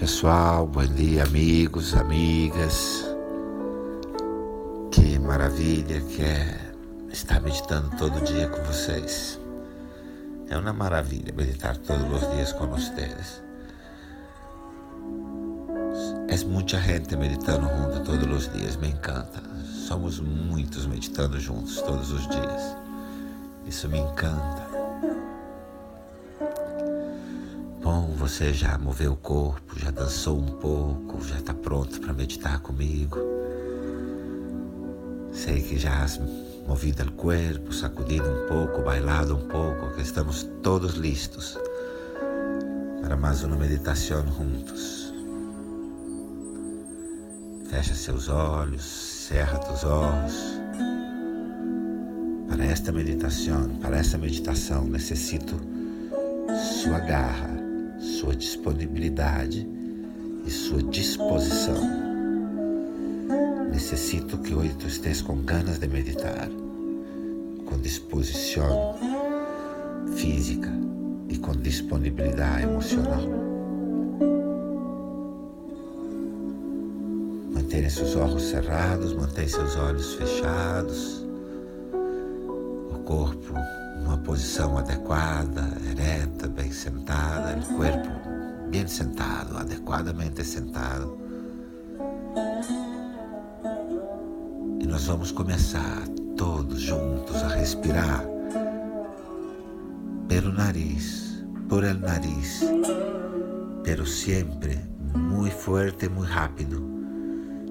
[0.00, 0.66] pessoal.
[0.66, 3.04] Bom dia, amigos, amigas.
[4.90, 6.72] Que maravilha que é
[7.12, 9.38] estar meditando todo dia com vocês.
[10.48, 13.42] É uma maravilha meditar todos os dias com vocês.
[16.28, 19.42] É muita gente meditando junto todos os dias, me encanta.
[19.86, 22.76] Somos muitos meditando juntos todos os dias.
[23.66, 24.69] Isso me encanta.
[28.20, 33.16] Você já moveu o corpo, já dançou um pouco, já está pronto para meditar comigo.
[35.32, 36.20] Sei que já has
[36.68, 41.58] movido o corpo, sacudido um pouco, bailado um pouco, que estamos todos listos
[43.00, 45.14] para mais uma meditação juntos.
[47.70, 50.60] Fecha seus olhos, cerra teus olhos.
[52.50, 55.58] Para esta meditação, para esta meditação, necessito
[56.82, 57.59] sua garra,
[58.20, 59.66] sua disponibilidade
[60.44, 61.80] e sua disposição.
[63.72, 66.50] Necessito que hoje tu estejas com ganas de meditar,
[67.64, 68.94] com disposição
[70.16, 70.70] física
[71.30, 73.22] e com disponibilidade emocional.
[77.54, 81.24] Mantenha seus olhos cerrados, mantenha seus olhos fechados,
[82.90, 83.54] o corpo
[84.10, 88.08] numa posição adequada, ereta, bem sentada, o corpo
[88.68, 91.16] bem sentado, adequadamente sentado.
[94.80, 96.02] E nós vamos começar
[96.36, 98.24] todos juntos a respirar
[100.26, 102.62] pelo nariz, por el nariz,
[103.84, 104.76] pero sempre
[105.14, 106.82] muito forte e muito rápido,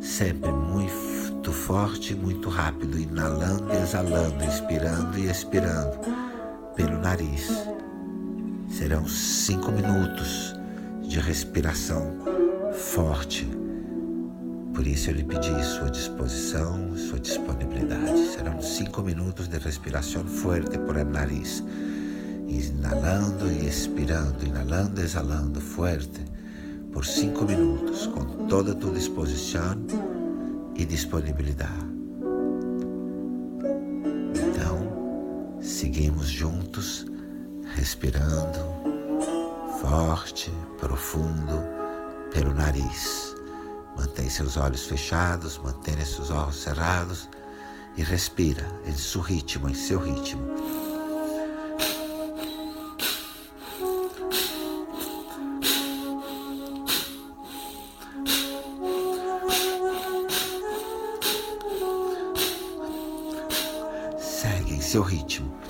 [0.00, 6.27] sempre muito forte e muito rápido, inalando e exalando, inspirando e expirando
[6.78, 7.48] pelo nariz.
[8.70, 10.54] Serão cinco minutos
[11.02, 12.16] de respiração
[12.72, 13.46] forte.
[14.72, 18.28] Por isso eu lhe pedi sua disposição, sua disponibilidade.
[18.28, 21.64] Serão cinco minutos de respiração forte por el nariz.
[22.46, 26.22] Inalando e expirando, inalando e exalando forte
[26.92, 29.76] por cinco minutos, com toda a tua disposição
[30.76, 31.87] e disponibilidade.
[35.78, 37.06] Seguimos juntos,
[37.76, 38.58] respirando
[39.80, 41.62] forte, profundo
[42.32, 43.32] pelo nariz.
[43.96, 47.28] Mantém seus olhos fechados, mantenha seus olhos cerrados
[47.96, 50.42] e respira em seu ritmo, em seu ritmo.
[64.18, 65.67] Segue em seu ritmo.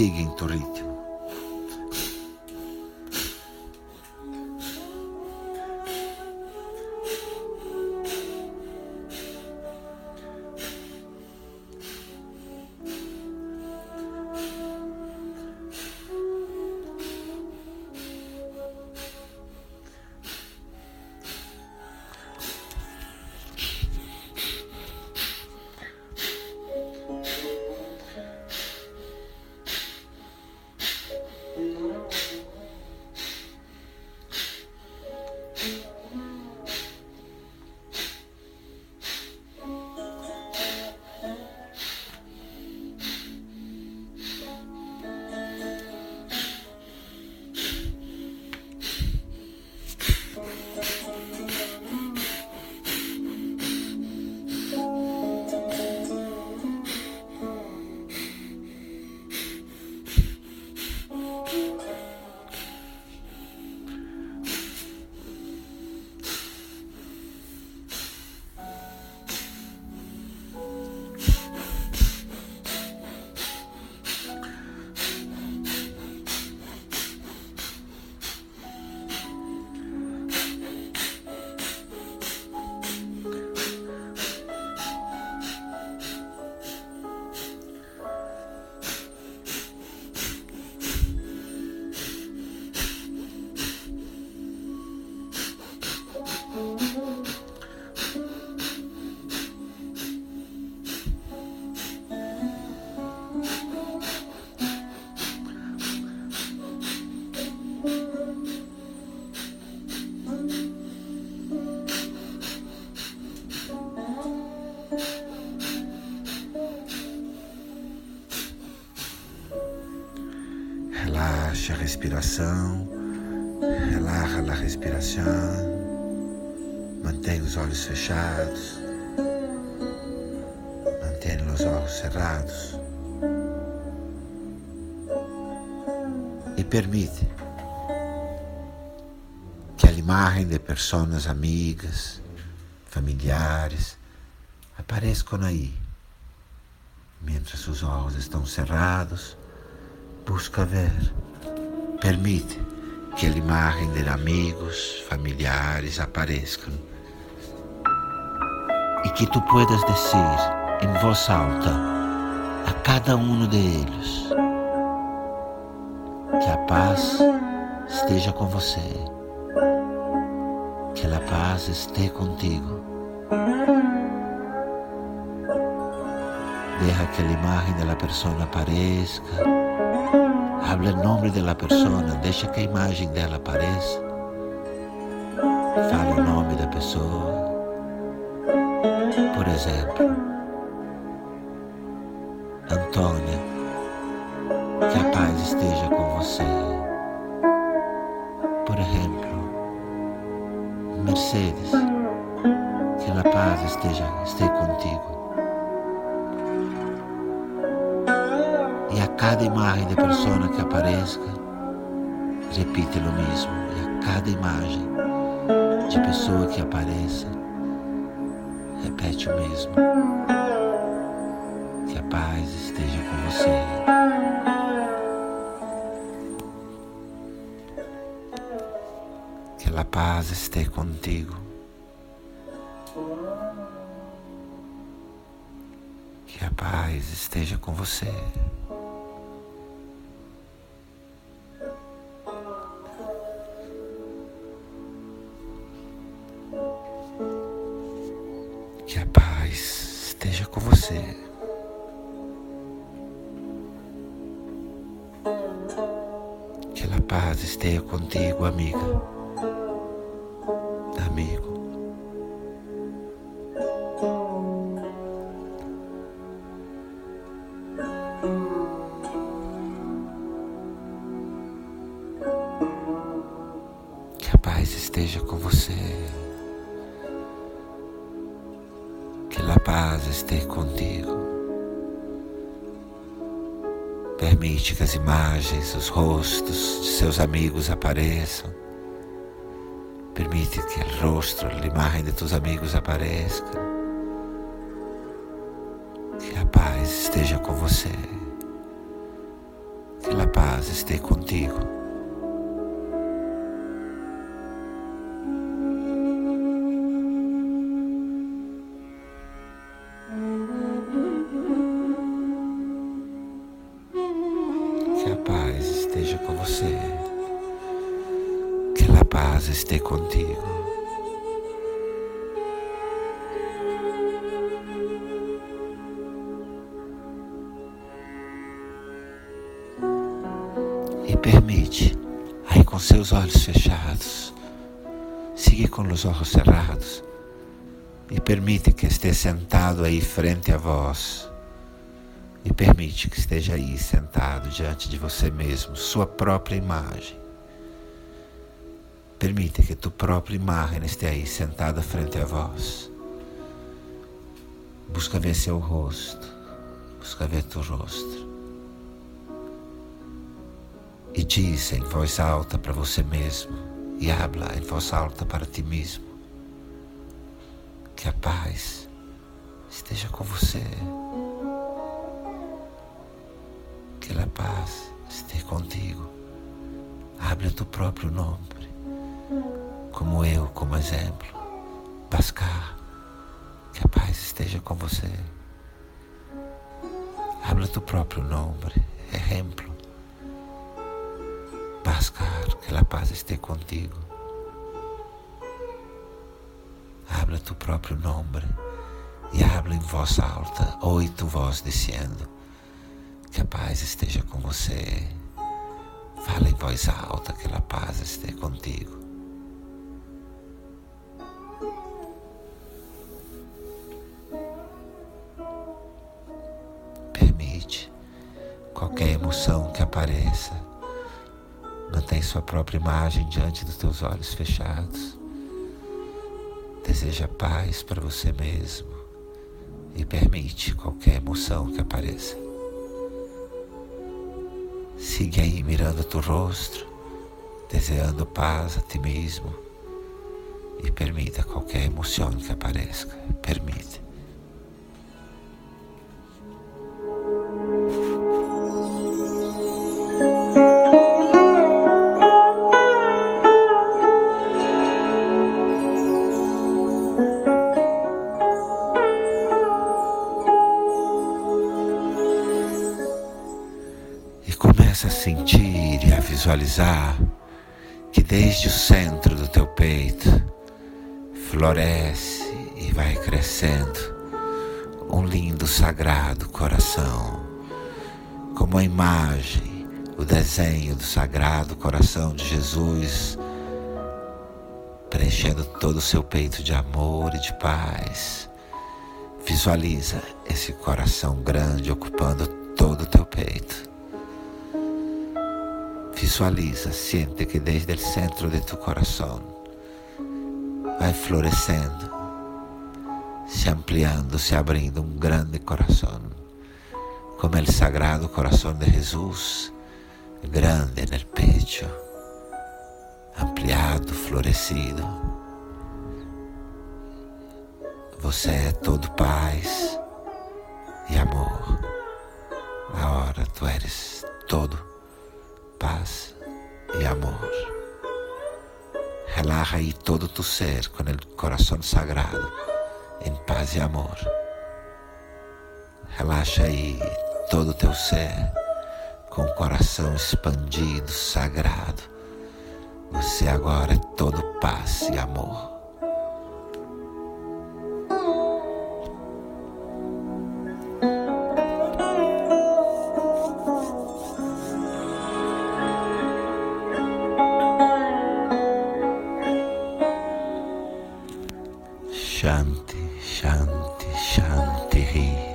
[0.00, 0.91] Em teu ritmo.
[121.32, 122.88] Relaxa a respiração,
[123.90, 125.24] relaxa a respiração,
[127.02, 128.78] mantém os olhos fechados,
[131.00, 132.78] mantém os olhos cerrados.
[136.58, 137.26] E permite
[139.78, 142.20] que a imagem de pessoas amigas,
[142.84, 143.96] familiares
[144.76, 145.74] apareçam aí,
[147.22, 149.40] mientras os olhos estão cerrados
[150.26, 150.92] busca ver,
[152.00, 152.60] permite
[153.16, 156.72] que a imagem de amigos, familiares apareçam
[159.04, 160.38] e que tu puedas dizer
[160.82, 161.74] em voz alta
[162.66, 164.28] a cada um deles
[166.40, 167.18] que a paz
[167.88, 168.80] esteja com você,
[170.94, 172.80] que a paz esteja contigo.
[176.80, 179.22] Deja que a imagem da pessoa apareça
[180.64, 184.00] Habla em nome da pessoa, deixa que a imagem dela apareça.
[185.90, 187.52] Fala o nome da pessoa.
[189.34, 190.16] Por exemplo,
[192.70, 193.38] Antônia,
[194.90, 196.44] que a paz esteja com você.
[198.66, 199.32] Por exemplo,
[201.04, 201.70] Mercedes,
[202.98, 205.21] que a paz esteja, esteja contigo.
[209.22, 211.20] Cada imagem de pessoa que apareça,
[212.50, 213.52] repite o mesmo.
[213.70, 214.84] E a cada imagem
[215.88, 217.28] de pessoa que apareça,
[218.82, 219.72] repete o mesmo.
[221.86, 223.62] Que a paz esteja com você.
[229.56, 231.36] Que a paz esteja contigo.
[236.26, 238.12] Que a paz esteja com você.
[250.52, 251.16] Com você.
[256.74, 258.78] Que a paz esteja contigo, amiga,
[261.06, 261.52] amigo.
[274.18, 276.21] Que a paz esteja com você.
[279.82, 281.10] Paz esteja contigo.
[284.16, 288.48] Permite que as imagens, os rostos de seus amigos apareçam.
[290.14, 293.42] Permite que o rosto, a imagem de tus amigos apareça.
[296.20, 297.90] Que a paz esteja com você.
[300.00, 301.81] Que a paz esteja contigo.
[319.12, 320.42] Paz esteja contigo.
[331.06, 331.94] E permite,
[332.48, 334.32] aí com seus olhos fechados,
[335.36, 337.04] siga com os olhos cerrados
[338.10, 341.28] e permite que esteja sentado aí frente a vós
[342.44, 347.21] e permite que esteja aí sentado diante de você mesmo, sua própria imagem.
[349.22, 352.90] Permite que tua própria imagem esteja aí sentada frente a vós.
[354.92, 356.26] Busca ver seu rosto,
[356.98, 358.26] busca ver teu rosto.
[361.14, 363.56] E diz em voz alta para você mesmo,
[364.00, 366.04] e habla em voz alta para ti mesmo,
[367.94, 368.88] que a paz
[369.70, 370.66] esteja com você.
[374.00, 376.10] que a paz esteja contigo.
[377.20, 378.61] Abre tu próprio nome,
[379.92, 381.28] como eu, como exemplo.
[382.10, 382.76] Bascar,
[383.72, 385.10] que a paz esteja com você.
[387.44, 388.72] Habla tu próprio nome,
[389.12, 389.70] exemplo.
[391.84, 393.98] Bascar, que a paz esteja contigo.
[397.08, 398.42] Habla tu próprio nome
[399.32, 402.28] e habla em voz alta, oito voz dizendo
[403.30, 405.08] que a paz esteja com você.
[406.24, 409.01] Fala em voz alta que a paz esteja contigo.
[417.62, 417.92] Permite
[418.74, 420.52] qualquer emoção que apareça,
[421.92, 425.16] Mantém sua própria imagem diante dos teus olhos fechados.
[426.84, 428.88] Deseja paz para você mesmo
[429.94, 432.34] e permite qualquer emoção que apareça.
[434.96, 436.86] Siga aí mirando teu rosto,
[437.70, 439.54] desejando paz a ti mesmo
[440.82, 443.06] e permita qualquer emoção que apareça.
[443.42, 444.11] Permite.
[465.02, 467.18] Começa a sentir e a visualizar
[468.12, 470.30] que desde o centro do teu peito
[471.50, 472.44] floresce
[472.76, 473.98] e vai crescendo
[475.10, 477.44] um lindo sagrado coração,
[478.54, 483.36] como a imagem, o desenho do sagrado coração de Jesus,
[485.10, 488.48] preenchendo todo o seu peito de amor e de paz.
[489.44, 493.91] Visualiza esse coração grande ocupando todo o teu peito.
[496.22, 499.42] Visualiza, siente que desde o centro de tu coração
[501.00, 502.08] vai florescendo,
[503.48, 506.22] se ampliando, se abrindo um grande coração,
[507.40, 509.72] como o sagrado coração de Jesus,
[510.44, 511.90] grande no pecho,
[513.36, 515.02] ampliado, florescido.
[518.20, 519.98] Você é todo paz
[521.10, 521.80] e amor.
[522.94, 524.91] Agora tu eres todo
[525.82, 526.32] paz
[527.00, 527.50] e amor.
[529.26, 532.52] Relaja aí todo tu ser com o coração sagrado
[533.24, 534.16] em paz e amor.
[536.10, 537.00] Relaxa aí
[537.50, 538.32] todo teu ser
[539.28, 542.02] com o coração expandido, sagrado.
[543.10, 545.71] Você agora é todo paz e amor.
[563.42, 565.51] Shanti, Shanti.